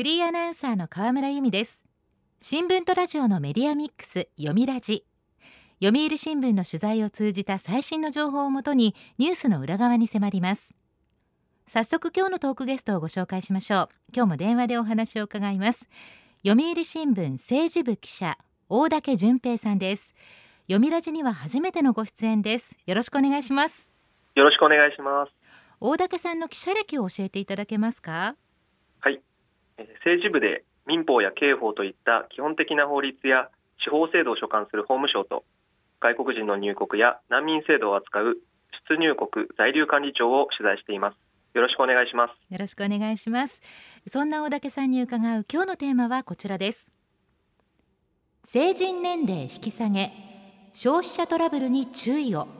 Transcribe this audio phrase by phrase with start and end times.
[0.00, 1.78] フリーアナウンサーの河村由美です。
[2.40, 5.04] 新聞とラジオのメディアミックス読みラジ。
[5.82, 10.72] 読売新聞の取材を通じた最新の情報をもとにニュースの裏側に迫ります。
[11.68, 13.88] 早速今日のトークゲストをご紹介しましょう。
[14.16, 15.86] 今日も電話でお話を伺います。
[16.46, 18.38] 読売新聞政治部記者
[18.70, 20.14] 大竹淳平さんです。
[20.62, 22.74] 読みラジには初めてのご出演です。
[22.86, 23.90] よろしくお願いします。
[24.34, 25.32] よろしくお願いします。
[25.78, 28.10] 大竹さんの記者歴を教えていただけますか？
[28.10, 28.49] はい
[30.04, 33.48] 政治部で民法や刑法といった基本的な法律や
[33.82, 35.44] 司法制度を所管する法務省と
[36.00, 38.36] 外国人の入国や難民制度を扱う
[38.88, 41.16] 出入国在留管理庁を取材しています。
[41.54, 42.52] よろしくお願いします。
[42.52, 43.60] よろしくお願いします。
[44.06, 46.86] そんな大竹さんに伺う今日のテーマはこちらです。
[48.44, 50.12] 成人年齢引き下げ
[50.72, 52.59] 消費者トラブルに注意を。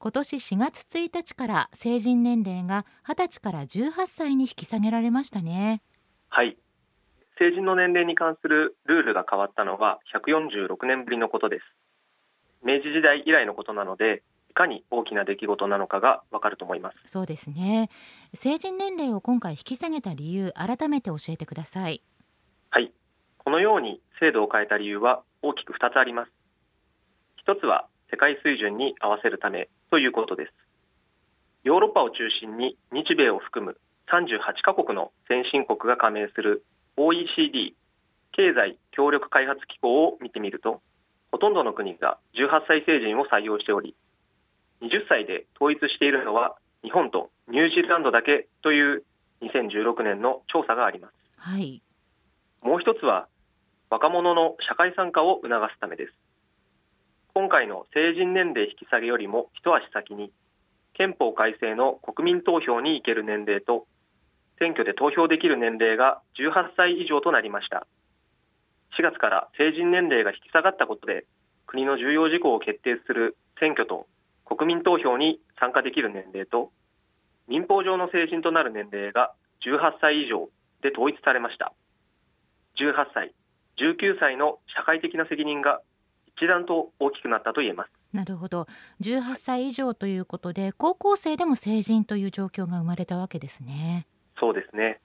[0.00, 5.82] 今年4月1日から成人年齢が20歳から18歳に引き下げられましたね。
[6.28, 6.56] はい。
[7.36, 11.64] 成人の年齢に関するルールが変わったのは146年ぶりのことです。
[12.64, 16.96] 明治時代以来のことなのでいかに大きな出来事なのかがわかると思います。
[17.06, 17.90] そうですね。
[18.34, 22.04] 成人年齢を今回引き下げた理由改めて教えてください。
[22.70, 22.92] はい。
[23.38, 26.30] このように制度を変えた理由は大きく2つあります。
[27.36, 30.52] 一つは世界水準に合わせるためということです。
[31.64, 33.76] ヨーロッパを中心に日米を含む
[34.08, 36.64] 38カ国の先進国が加盟する
[36.96, 37.74] OECD
[38.32, 40.80] 経済協力開発機構を見てみると
[41.30, 43.94] ほとんどの国が18歳成人を採用しており
[44.80, 49.04] 20歳で統一しているのは日本とニュージーランドだけという
[49.42, 51.82] 2016年の調査があります、はい、
[52.62, 53.28] もう一つは
[53.90, 56.12] 若者の社会参加を促すためです
[57.38, 60.32] 今回の成人年齢引き下げよりも一足先に
[60.94, 63.86] 憲法改正の国民投票に行ける年齢と
[64.58, 67.86] 選挙で投票できる年齢が18歳以上となりました。
[68.98, 71.26] 4月から成人年齢が引き下がったことで
[71.68, 74.08] 国の重要事項を決定する選挙と
[74.44, 76.72] 国民投票に参加できる年齢と
[77.46, 79.30] 民法上の成人となる年齢が
[79.62, 80.50] 18歳以上
[80.82, 81.72] で統一されました。
[82.82, 83.32] 18歳
[83.78, 85.82] 19歳の社会的な責任が
[86.40, 87.90] 一段と大きくなったと言えます。
[88.12, 88.66] なるほど。
[89.00, 94.06] 18歳以上ということで高校生でも成人という状況が生まれたわけですね。
[94.38, 95.00] そうですね。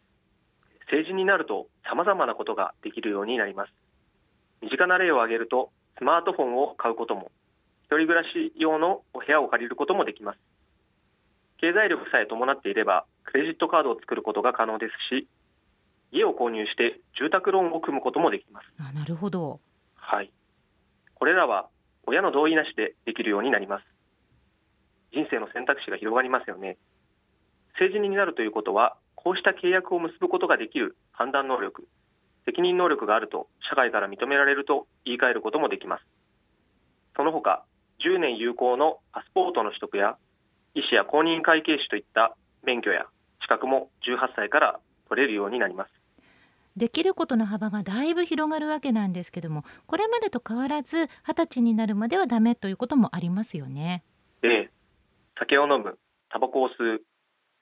[0.92, 3.74] 成人になると様々なことができるようになります。
[4.62, 7.32] 身近な例を挙げるとスマートフォンを買うことも
[7.86, 10.40] 一人暮らし用のお部屋を借りることもできます。
[11.58, 15.28] 経済力さえ伴っていればクレジットカードを作ることが可能ですし
[16.12, 18.68] 家を購入して住宅ローンを組むこともできます。
[18.78, 19.60] あなるほど。
[19.96, 20.32] はい
[21.24, 21.70] これらは
[22.06, 23.86] 親の同意なしでできるようになります。
[25.14, 26.76] 人生の選択肢が広がりますよね。
[27.80, 31.88] 成人になるということはこうした契約を結ぶことができる判断能力
[32.44, 36.04] 責任能力があると社会から認められると言い換えることもできます。
[37.16, 37.64] その他
[38.04, 40.18] 10年有効のパスポートの取得や
[40.76, 42.36] 医師や公認会計士といった
[42.66, 43.06] 免許や
[43.40, 46.03] 資格も18歳から取れるようになります。
[46.76, 54.04] できることの幅がだいぶ広がるわけなんですけどもこれまでと変わらず二十歳になるまではダメということもありますよね。
[54.44, 54.70] ええ、
[55.38, 55.98] 酒を飲む
[56.30, 57.02] タバコを吸う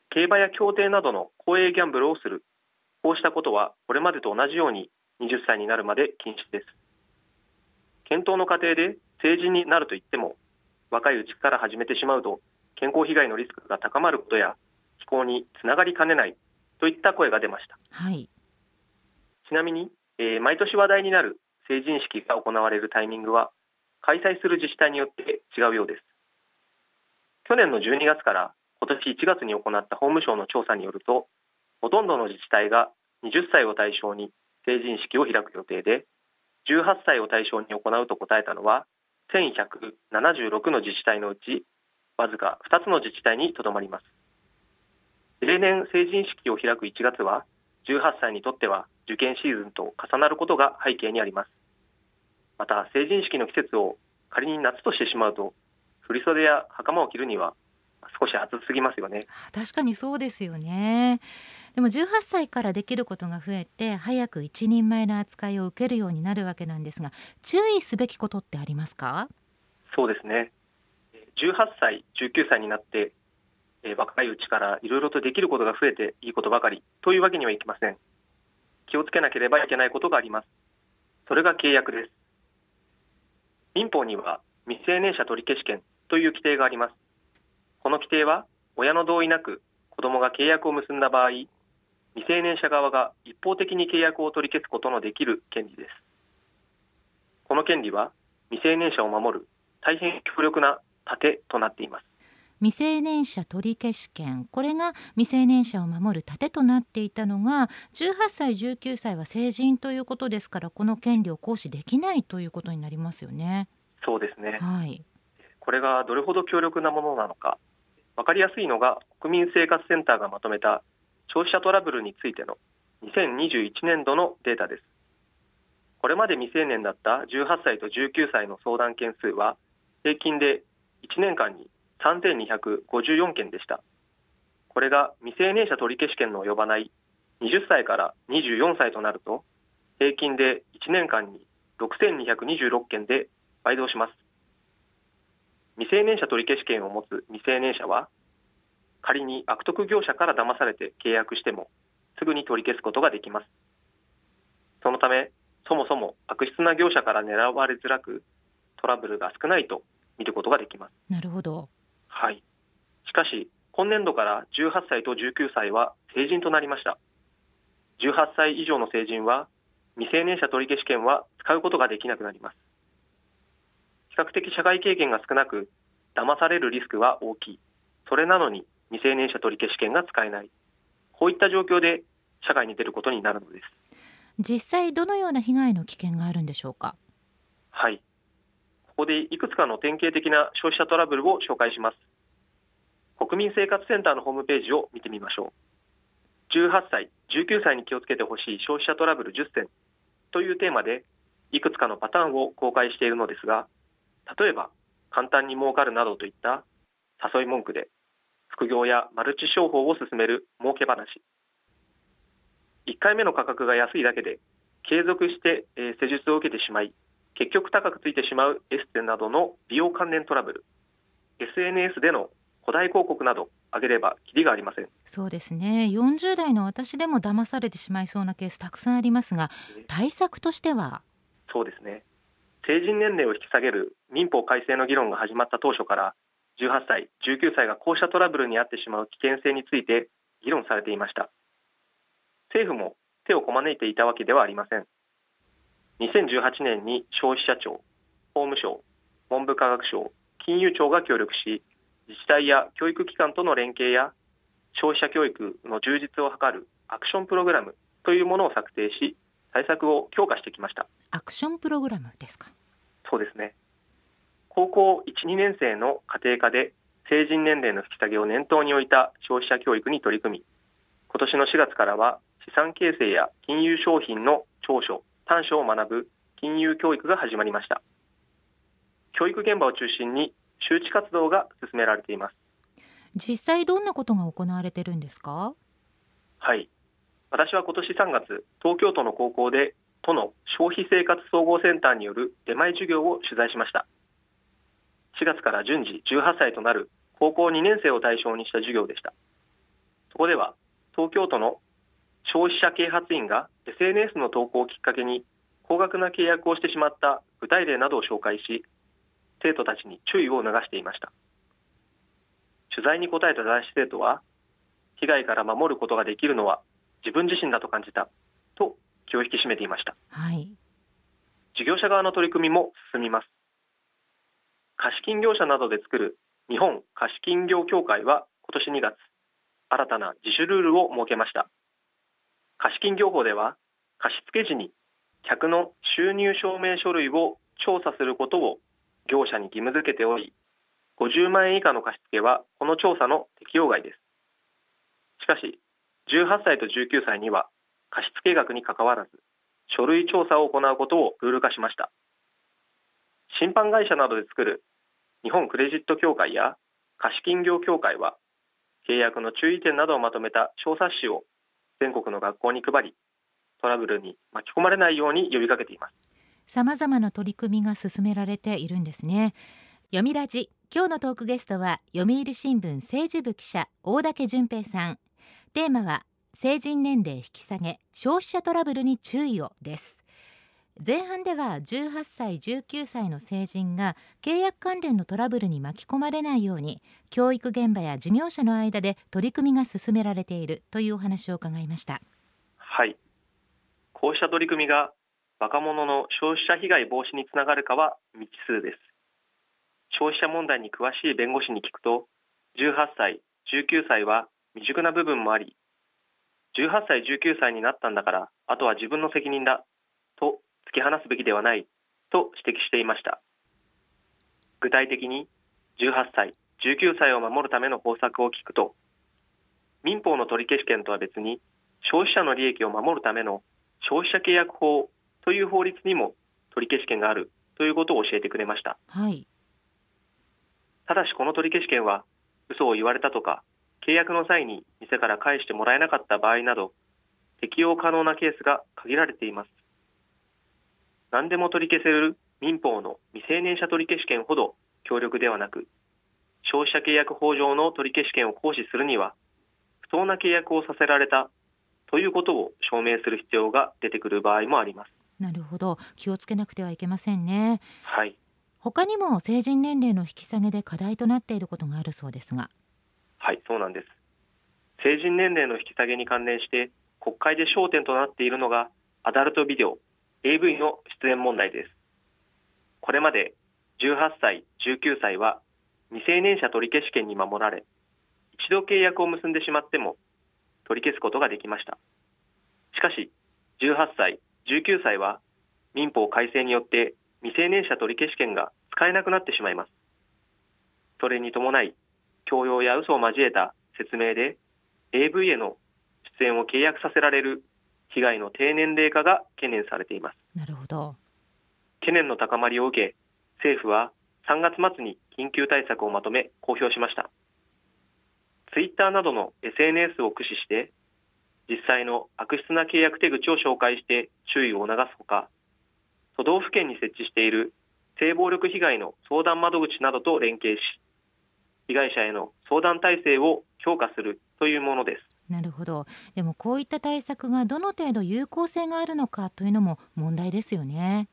[0.10, 2.44] 競馬や競艇などの公営ギャンブルをする。
[3.04, 4.90] こうしたことはこれまでと同じように
[5.20, 6.66] 20歳になるまで禁止です。
[8.06, 10.36] 検討の過程で成人になるといっても
[10.90, 12.42] 若いうちから始めてしまうと
[12.76, 14.56] 健康被害のリスクが高まることや
[15.00, 16.36] 非行につながりかねない
[16.80, 18.28] といった声が出ました、はい、
[19.52, 21.36] ちなみに、えー、毎年話題になる
[21.68, 23.52] 成人式が行われるタイミングは
[24.00, 26.04] 開催する自治体によって違うようです。
[27.44, 31.28] 去年の12月から今年1月に行った法務省の調査によると
[31.84, 32.96] ほとんどの自治体が
[33.28, 34.32] 20歳を対象に
[34.64, 36.08] 成人式を開く予定で
[36.72, 38.88] 18歳を対象に行うと答えたのは
[39.36, 41.68] 1176の自治体のうち
[42.16, 44.06] わずか2つの自治体にとどまります。
[45.42, 47.44] 例年成人式を開く1月は
[47.90, 51.50] 18歳にとっては受験シーズンと重なることが背景にあります。
[52.58, 53.98] また成人式の季節を
[54.30, 55.54] 仮に夏としてしまうと
[56.02, 57.54] 振袖や袴を着るには
[58.20, 59.26] 少し暑すぎますよね。
[59.54, 61.20] 確かにそうですよね。
[61.76, 67.12] でも18歳からできることが増えて早く一人前の扱いを受けるようになるわけなんですが
[67.42, 69.28] 注意すべきことってありますか？
[69.96, 70.52] そうですね。
[71.14, 73.14] 18歳19歳になって
[73.84, 77.98] え若いうちからいろいろとできることが増えていいことばかりというわけにはいきません
[78.92, 80.48] 気をつけなければいけないことがあります。
[81.28, 82.12] それが契約です。
[83.74, 86.94] 民法には未成年者取消権という規定があります。
[87.80, 88.46] この規定は
[88.76, 91.30] 親の同意なく子どもが契約を結んだ場合
[92.16, 95.90] 未成年者側が一方的に契約を取り消すことのできる権利です。
[97.48, 98.12] この権利は
[98.50, 99.48] 未成年者を守る
[99.80, 102.11] 大変強力な盾となっています。
[102.62, 104.48] 未成年者取消権。
[104.52, 113.68] これが未成年者を守る盾となっていたのが18歳19歳は成人ということですからこの権利を行使できないということになりますよね。
[114.06, 115.04] そうですね、はい、
[115.60, 117.58] これがどれほど強力なものなのか。
[118.16, 120.84] 分かりやすいのが国民生活センターがまとめた
[121.34, 122.58] 消費者トラブルについての
[123.04, 124.84] 2021年度のデータです。
[126.00, 129.56] これまで未成年だった18歳と19歳の相談件数は
[130.04, 130.62] 平均で
[131.04, 131.71] 1年間に
[132.04, 133.82] 3254件でした。
[134.70, 136.92] これが未成年者取消権の及ばない
[137.42, 139.44] 20歳から24歳となると、
[140.00, 141.42] 平均で1年間に
[141.80, 143.28] 6226件で
[143.64, 144.14] 倍増します。
[145.78, 148.08] 未成年者取消権を持つ未成年者は、
[149.02, 151.68] 仮に悪徳業者から騙されて契約しても、
[152.20, 153.48] すぐに取り消すことができます。
[154.84, 155.32] そのため、
[155.68, 158.24] そもそも悪質な業者から狙われづらく、
[158.78, 159.82] トラブルが少ないと
[160.20, 160.94] 見ることができます。
[161.10, 161.68] なるほど。
[162.12, 162.44] はい。
[163.08, 166.98] しかし、今年度から18歳と19歳は成人となりました。
[168.00, 169.48] 18歳以上の成人は、
[169.98, 172.58] 未成年者取消権は使うことができなくなります。
[174.10, 175.70] 比較的社会経験が少なく、
[176.16, 177.60] 騙されるリスクは大きい。
[178.10, 180.50] それなのに未成年者取消権が使えない。
[181.14, 182.04] こういった状況で
[182.46, 183.66] 社会に出ることになるのです。
[184.40, 186.96] 実際どのような被害の危険があるんでしょうか？
[187.70, 188.02] はい。
[189.02, 191.98] ここでいくつかの典型的な消費者トラブルを紹介します。
[193.18, 196.54] 国民生活センターのホームページを見てみましょう。
[196.54, 199.66] 18歳、19歳に気をつけてほしい消費者トラブル10選
[200.30, 201.04] というテーマで、
[201.52, 203.66] いくつかのパターンを公開しているのですが、
[204.38, 204.70] 例えば、
[205.10, 206.62] 簡単に儲かるなどといった
[207.34, 207.90] 誘い文句で、
[208.50, 211.10] 副業やマルチ商法を進める儲け話。
[212.86, 214.38] 1回目の価格が安いだけで、
[214.84, 216.94] 継続して施術を受けてしまい、
[217.36, 220.66] 結局高くついてしまうエステなどの美容関連トラブル。
[221.40, 222.30] SNS での
[222.64, 224.90] 古代広告など挙げればきりがありません。
[225.06, 225.90] そうですね。
[225.92, 229.50] 40代の私でも騙されてしまいそうなケースたくさんありますが
[229.88, 231.02] 対策としては？
[231.52, 232.04] そうですね。
[232.68, 236.14] 成人年齢を引き下げる民法改正の議論が始まった当初から
[236.60, 240.10] 18歳19歳がこうしたトラブルに遭ってしまう危険性について
[240.44, 241.32] 議論されていました。
[242.54, 242.96] 政府も
[243.26, 244.86] 手をこまねいていたわけではありません
[246.02, 247.82] 2018年に消費者庁、
[248.34, 248.82] 法務省、
[249.30, 250.12] 文部科学省、
[250.44, 251.62] 金融庁が協力し、
[252.08, 254.12] 自治体や教育機関との連携や
[254.74, 259.16] 消費者教育の充実を図るアクションプログラムというものを策定し、
[259.54, 260.88] 対策を強化してきました。
[261.12, 262.50] アクションプログラムですか？
[263.10, 263.54] そうですね。
[264.50, 266.74] 高校1、2年生の家庭科で
[267.10, 270.44] 成人年齢の引き下げを念頭に置いた消費者教育に取り組み、
[271.10, 276.08] 今年の4月からは資産形成や金融商品の長所、短所を学ぶ
[276.42, 277.82] 金融教育が始まりました。
[279.18, 282.36] 教育現場を中心に周知活動が進められています。
[283.16, 285.54] 実際どんなことが行われてるんですか？
[286.40, 286.68] はい。
[287.30, 293.88] 私は今年3月東京都の高校で都の消費生活総合センターによる出前授業を取材しました。
[295.22, 296.90] 4月から順次18歳となる
[297.20, 299.14] 高校2年生を対象にした授業でした。
[300.12, 300.56] そこでは
[300.94, 301.62] 東京都の
[302.26, 305.24] 消費者啓発員が SNS の投稿をきっかけに
[305.64, 308.64] 高額な契約をしてしまった具体例などを紹介し
[309.42, 311.12] 生徒たちに注意を促していました。
[312.74, 314.22] 取材に答えた男子生徒は
[314.96, 316.62] 被害から守ることができるのは
[317.04, 318.08] 自分自身だと感じた
[318.56, 320.48] と気を引き締めていました、はい、
[321.58, 323.28] 事業者側の取り組みも進みます。
[324.78, 326.18] 貸金業者などで作る
[326.50, 328.98] 日本貸金業協会は今年2月
[329.70, 331.48] 新たな自主ルールを設けました
[332.62, 333.58] 貸金業法では
[333.98, 334.70] 貸付時に
[335.26, 338.62] 客の収入証明書類を調査することを
[339.10, 340.34] 業者に義務付けており
[341.02, 343.98] 50万円以下の貸付はこの調査の適用外です。
[345.22, 345.58] しかし
[346.14, 347.50] 18歳と19歳には
[347.90, 349.10] 貸付額にかかわらず
[349.76, 351.90] 書類調査を行うことをルール化しました。
[353.42, 354.62] 審判会社などで作る
[355.24, 356.58] 日本クレジット協会や
[357.00, 358.18] 貸金業協会は
[358.88, 361.26] 契約の注意点などをまとめた調査誌を
[361.82, 362.96] 全国の学校に配り
[363.60, 365.94] トラブルに巻き込まれないように呼びかけています。
[366.46, 369.34] さまざまな取り組みが進められているんですね。
[369.86, 375.00] 読みラジ今日のトークゲストは読売新聞政治部記者大竹淳平さん。
[375.54, 380.01] テーマは成人年齢引き下げ消費者トラブルに注意をです。
[380.84, 392.02] 前半では18歳19歳の成人が契約関連のトラブルに巻き込まれないように教育現場や事業者の間で取り組みが進められているというお話を伺いました。
[392.58, 392.98] はい。
[393.94, 394.92] こうした取り組みが
[395.40, 398.78] 若者の消費者被害防止につながるかは未知数です。
[399.92, 402.08] 消費者問題に詳しい弁護士に聞くと
[402.58, 403.22] 18歳
[403.54, 405.56] 19歳は未熟な部分もあり
[406.58, 409.64] 18歳19歳になったんだからあとは自分の責任だ
[410.18, 411.66] と突き放すべきではない
[412.12, 413.22] と指摘していました。
[414.62, 415.28] 具体的に
[415.80, 418.76] 18歳19歳を守るための方策を聞くと
[419.84, 421.42] 民法の取消権とは別に
[421.90, 423.42] 消費者の利益を守るための
[423.90, 424.90] 消費者契約法
[425.26, 426.14] という法律にも
[426.54, 429.28] 取消権があるということを教えてくれました、はい、
[430.88, 432.04] ただしこの取消権は
[432.50, 433.42] 嘘を言われたとか
[433.88, 436.74] 契約の際に店から返してもらえなかった場合など
[437.40, 439.50] 適用可能なケースが限られています
[441.12, 445.68] 何でも取り消せる民法の未成年者取消権ほど強力ではなく
[446.44, 449.14] 消費者契約法上の取消権を行使するには
[449.82, 451.30] 不当な契約をさせられた
[451.92, 454.92] ということを証明する必要が出てくる場合もあります。
[455.20, 455.78] なるほど。
[455.98, 457.60] 気をつけなくてはいけませんね。
[457.84, 458.16] はい。
[458.60, 462.50] 他にも成人年齢の引き下げで課題となっていることがあるそうですが。
[463.18, 463.88] はいそうなんです。
[464.84, 468.70] 成人年齢の引き下げに関連して国会で焦点となっているのが
[469.04, 469.78] アダルトビデオ
[470.24, 471.70] AV の出演問題です。
[472.80, 473.34] これまで
[473.82, 475.42] 18歳19歳は
[475.90, 477.64] 未成年者取消権に守られ
[478.34, 479.98] 一度契約を結んでしまっても
[480.68, 481.78] 取り消すことができました。
[482.76, 483.12] しかし
[483.62, 485.20] 18歳19歳は
[485.74, 489.72] 民法改正によって未成年者取消権が使えなくなってしまいます。
[491.00, 491.74] それに伴い
[492.26, 494.38] 強要や嘘を交えた説明で
[494.94, 495.58] AV への
[496.20, 497.42] 出演を契約させられる
[497.94, 500.18] 被害の低年齢化が懸念されています。
[500.36, 500.96] なるほど。
[501.82, 502.96] 懸念の高まりを受け
[503.38, 503.92] 政府は
[504.30, 507.10] 3月末に緊急対策をまとめ公表しました。
[508.54, 510.72] ツイッターなどの SNS を駆使して
[511.50, 515.30] 実際の悪質な契約手口を紹介して注意を促すほか
[516.18, 517.54] 都道府県に設置している
[518.00, 520.62] 性暴力被害の相談窓口などと連携し
[521.68, 525.86] 被害者への相談体制を強化するというものですなるほど。
[526.16, 531.08] でもこういった対策がどの程度有効性があるのかというのも問題ですよね。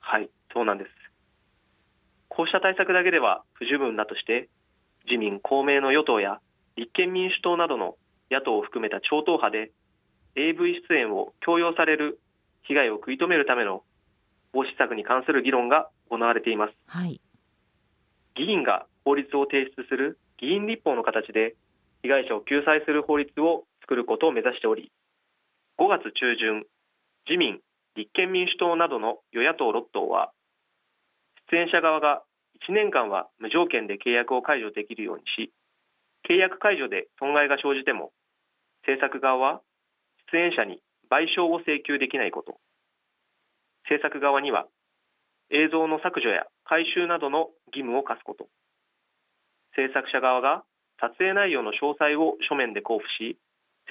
[0.00, 0.90] はいそうなんです。
[2.28, 4.48] こうした対策だけでは不十分だとして
[5.06, 6.40] 自民公明の与党や
[6.76, 7.96] 立憲民主党などの
[8.30, 9.70] 野党を含めた超党派で
[10.36, 12.18] AV 出演を強要される
[12.62, 13.82] 被害を食い止めるための
[14.52, 17.20] 防止策に関する議論が行われています、はい、
[18.34, 21.54] 議員が法律を提出する議員立法の形で
[22.02, 24.92] 被害者を救済する法律を作ることを目指しており
[25.78, 26.64] 5月中旬
[27.28, 27.60] 自民
[27.96, 30.32] 立憲民主党などの与野党6党は
[31.50, 32.22] 出演者側が
[32.68, 35.52] 1年間は無条件で契約を解除できるようにし
[36.28, 38.12] 契約解除で損害が生じても
[38.86, 39.60] 制作側は
[40.32, 40.80] 出演者に
[41.10, 42.56] 賠償を請求できないこと。
[43.88, 44.66] 制作側には
[45.50, 48.48] 映像の削除や回収などの義務を課すこと。
[49.76, 50.64] 制作者側が
[51.02, 53.36] 撮影内容の詳細を書面で交付し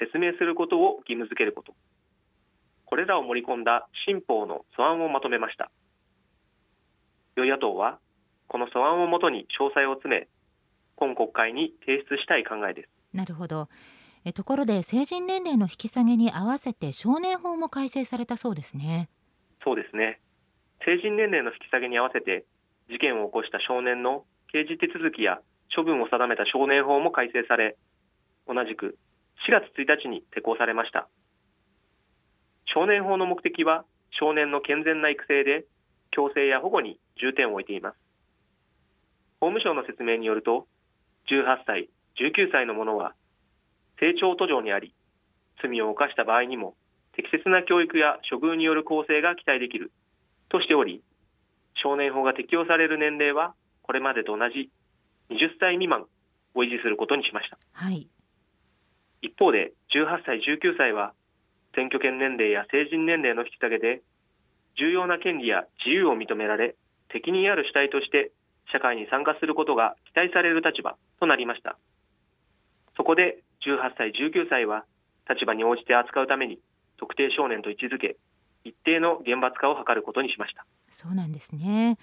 [0.00, 1.74] 説明することを義務付けること。
[2.86, 5.70] これらを盛り込んだ新法の素案をまとめました。
[7.36, 7.98] 与野党は
[8.48, 10.28] この素案をもとに詳細を詰め
[10.96, 12.88] 今国会に提出したい考えです。
[13.12, 13.68] なるほど。
[14.24, 19.10] えところで成人年齢の引き下げに合わせて少年法も改正されたそうですね。
[19.62, 20.20] そうですね。
[20.86, 22.46] 成人年齢の引き下げに合わせて
[22.88, 25.40] 事件を起こした少年の刑事手続きや
[25.74, 27.76] 処分を定めた少年法も改正され
[28.46, 28.98] 同じく
[29.48, 31.08] 4月1日に施行されました。
[32.66, 35.64] 少年法の目的は少年の健全な育成で
[36.10, 37.96] 強制や保護に重点を置いています。
[39.40, 40.68] 法務省の説明によると
[41.26, 43.14] 18歳19歳の者は
[43.98, 44.94] 成長途上にあり
[45.60, 46.74] 罪を犯した場合にも
[47.16, 49.90] 適切な教育や処遇による構成が期待できる
[50.48, 51.02] としており
[51.82, 54.70] 少年法が適用される年齢はこれまでと同じ
[55.32, 56.06] 20歳未満
[56.54, 58.08] を維持することにしました、はい、
[59.22, 61.12] 一方で18歳19歳は
[61.74, 64.02] 選挙権年齢や成人年齢の引き下げで
[64.78, 66.76] 重要な権利や自由を認められ
[67.12, 68.32] 責任ある主体として
[68.72, 71.76] 社会に参加することが期待される立場となりました。
[72.96, 74.84] そこで18歳19歳は
[75.28, 76.58] 立場に応じて扱うために
[76.98, 78.16] 特定少年と位置づけ
[78.64, 80.64] 一定の厳罰化を図ることにしました。
[80.88, 81.98] そうなんですね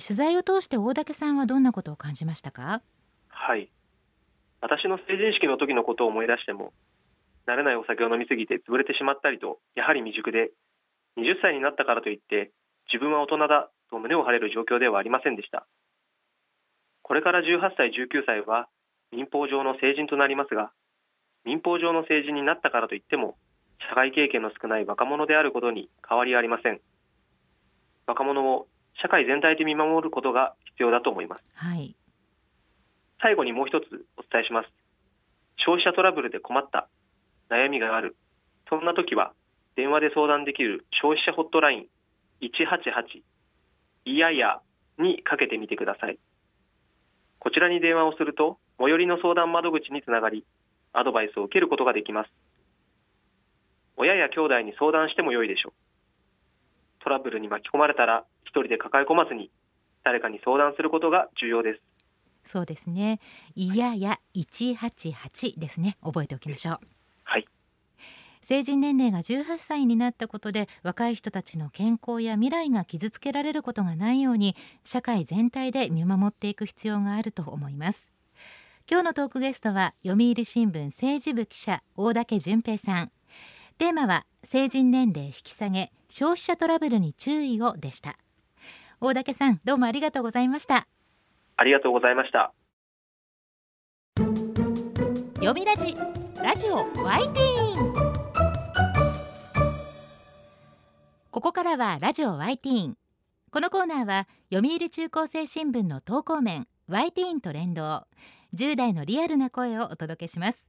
[0.00, 2.82] 取材を通して大竹さんはどんなことを感じましたか？
[3.28, 3.70] はい。
[4.60, 6.72] 私の成人式の時のことを思い出しても
[7.46, 10.50] 慣れないお酒を飲みすぎて潰れてしまったりとやはり未熟で
[11.18, 12.50] 20歳になったからといって
[12.92, 15.66] 自分は大人だと胸を張れる状況ではありませんでした。
[17.02, 18.68] これから18歳19歳は
[19.12, 20.72] 民法上の成人となりますが
[21.44, 23.36] 民法上の成人になったからといっても
[23.90, 26.80] 社会経験の少ない若者であることに変わりありません。
[28.06, 28.66] 若者を
[29.00, 31.94] 社会全体で見守ることが必要だと思います、はい、
[33.20, 33.84] 最後にもう一つ
[34.16, 34.68] お伝えします。
[35.56, 36.88] 消費者トラブルで困った
[37.48, 38.16] 悩みがある。
[38.68, 39.32] そんな時は
[39.76, 41.86] 電話で相談できる消費者ホットライン
[42.42, 43.22] 188
[44.04, 44.60] いやや
[44.98, 46.18] にかけてみてください。
[47.38, 50.44] こちらに電話をすると最寄りの相談窓口につながり
[50.92, 52.30] アドバイスを受けることができます。
[53.96, 55.72] 親や兄弟に相談しても良いでしょう
[57.04, 59.50] トラブルに巻き込まれたら一人で抱え込まずに
[60.04, 61.80] 誰かに相談することが重要です。
[62.44, 63.20] そうですね。
[63.54, 65.96] いやや188ですね。
[66.02, 66.78] 覚えておきましょう。
[67.24, 67.46] はい。
[68.42, 78.06] 成人年齢が18歳になったことで若い人たちの健康や未来が傷つけられることがないように社会全体で見守っていく必要があると思います。
[78.90, 83.12] 今日のトークゲストは読売新聞政治部記者大竹淳平さん
[83.78, 88.16] テーマは成人年齢引き下げ消費者トラブルに注意をでした。
[89.00, 90.86] 大竹さんどうもありがとうございました。
[91.56, 92.52] ありがとうございました。
[95.36, 95.96] 読みラジ
[96.42, 97.94] ラジオワイティーン。
[101.30, 102.96] ここからはラジオワイティーン。
[103.50, 108.06] このコーナーは読売中高生新聞の投稿面ワイティーンと連動。
[108.54, 110.68] 10代のリアルな声をお届けします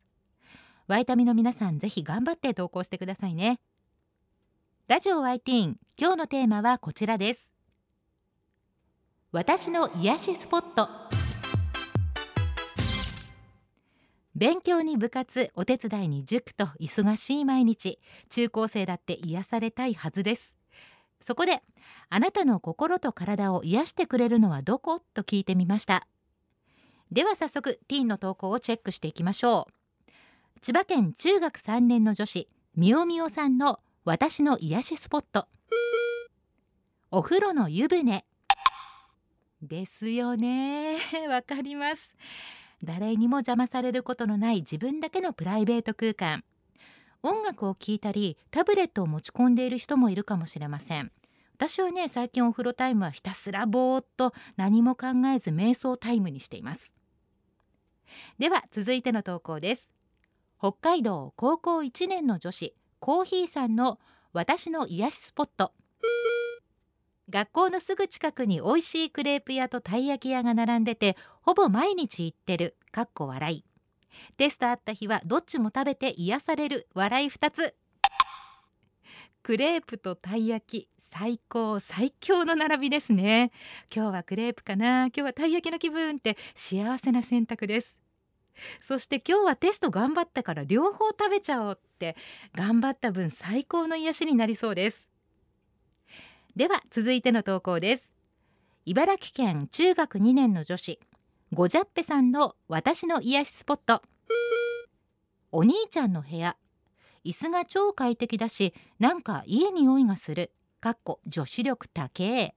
[0.87, 3.59] ワイタミの皆さんぜひ頑張って投稿してくださいね。
[4.87, 7.51] ラジオ YT 今日のテーマはこちらです。
[9.31, 10.89] 私の癒しスポット。
[14.35, 20.53] 勉強に部活お手伝いに塾と忙しい毎日中高生だって癒されたいはずです。
[21.21, 21.61] そこで
[22.09, 26.07] あなたの心と体を癒してくれるのはどこと聞いてみました。
[27.11, 29.80] では早速ティーンの投稿をチェックしていきましょう。
[30.61, 35.47] 千葉県中学3年の女子みおみおさんの私の癒しスポット。
[37.09, 38.23] お風呂の湯船。
[39.63, 40.99] ですよね。
[41.27, 42.07] わかります。
[42.83, 46.43] 誰にも邪魔されることのない自分だけのプライベート空間。
[47.23, 51.11] 音楽を聴いたりタブレットを持ち込んでいる人もいるかもしれません。
[51.55, 56.93] 私はね最近お風呂タイムはひたすらぼーっと何も考えず瞑想タイムにしています。
[58.37, 59.90] では続いての投稿です。
[60.61, 63.97] 北海道高校1年の女子コーヒーさんの
[64.31, 65.73] 私の癒しスポット。
[67.31, 73.65] 学校のすぐ近くに美味しいクレープ屋とたい焼き屋が並んでてほぼ毎日行ってるかっこ笑い。
[74.37, 77.73] テストあった日はどっちも食べて癒される笑い2つ。
[79.41, 83.49] クレープとたい焼き最高最強の並びですね。
[83.91, 85.07] 今日はクレープかな？
[85.07, 87.95] 今日はたい焼きの気分って幸せな選択です。
[88.81, 92.15] そして今日はテスト頑張ったから両方食べちゃおうって
[92.55, 95.09] 頑張った分最高の癒しになりそうです。
[96.55, 98.11] では続いての投稿です。
[98.85, 100.99] 茨城県中学2年の女子
[101.53, 104.01] ごじゃっぺさんの私の癒しスポット。
[105.51, 106.55] お兄ちゃんの部屋
[107.25, 110.51] 椅子が超快適だしなんかいい匂いがする。
[110.79, 112.55] かっこ女子力高え。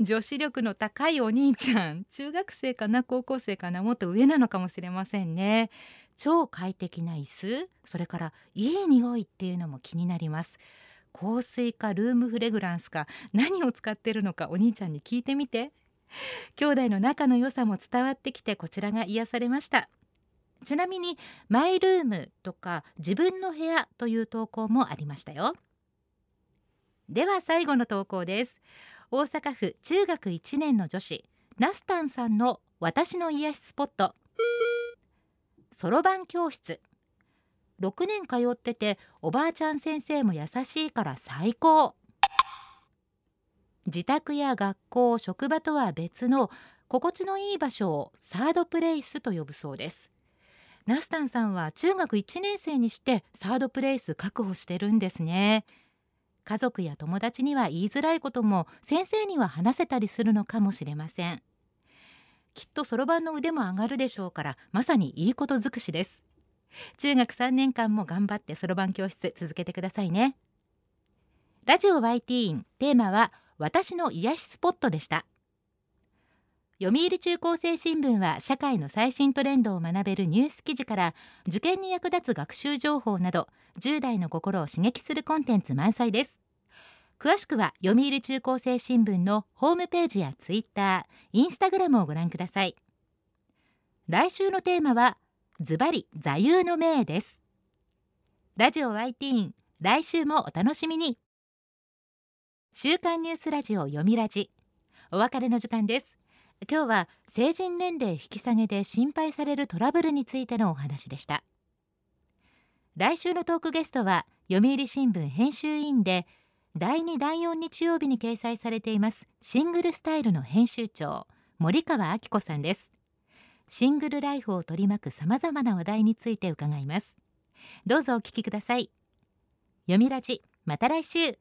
[0.00, 2.04] 女子力の高いお兄ちゃん。
[2.10, 5.70] 中学生かな高校生かなもっと上なのかもしれませんね。
[6.16, 7.68] 超快適な椅子。
[7.84, 10.58] それからいい匂いっていうのも気になります。
[11.12, 15.72] 香水かルームフレグランスか何を使ってるのかお兄ちゃんに聞いてみて。
[16.56, 19.88] 兄弟の仲の良さも伝わってきてこちらが癒されました。
[20.64, 25.54] ちなみにマイルームとか自分の部屋という投稿もありましたよ。
[27.08, 28.60] では最後の投稿です。
[29.10, 31.24] 大阪府中学1年の女子
[31.58, 34.14] ナスタンさんの私の癒しスポット。
[35.72, 36.78] そろばん教室。
[37.80, 41.94] 6年通ってておばあちゃん先生も優しいから最高。
[43.86, 46.50] 自宅や学校職場とは別の
[46.86, 50.10] 心地のいい場所をサードプレイスと呼ぶそうです。
[50.84, 55.64] ナスタンさんは中学1年生にしてサードプレイス確保してるんですね。
[56.48, 61.42] 家族や友達には言いづらいことも先生には話せたりするのかもしれません。
[62.54, 66.22] きっとそろばんの腕も上がるでしょうからまさにいいこと尽くしです。
[66.96, 70.36] 中学3年間も頑張ってそろばん教室続けてくださいね。
[71.66, 75.26] ラジオ YT テーマは私の癒しスポットでした。
[76.80, 81.14] 読売中高生新聞は社会の最新トレンドを学べるニュース記事から
[81.46, 83.48] 受験に役立つ学習情報など
[83.80, 86.37] 10代の心を刺激するコンテンツ満載です。
[87.20, 92.76] 詳しくは読売中高生新聞のホームページやツイッター、インスタグラムをご覧ください。
[94.08, 95.18] 来週のテーマは
[95.60, 97.42] ズバリ座右の銘です。
[98.56, 99.50] ラジオ YT
[99.80, 101.18] 来週もお楽しみに。
[102.72, 104.52] 週刊ニュースラジオ読みラジ。
[105.10, 106.06] お別れの時間です。
[106.70, 111.42] 今日は成人年齢引き下げで心配されるトラブルについてのお話でした。
[112.96, 116.26] 来週のトークゲストは読売新聞編集委員で
[116.78, 121.26] 第2第4日曜日に掲載されていますシングルスタイルの編集長
[121.58, 122.92] 森川明子さんです。
[123.68, 127.16] シングルライフを取り巻く様々な話題について伺います。
[127.84, 128.92] どうぞお聞きください。
[129.86, 131.36] 読みラジまた来週。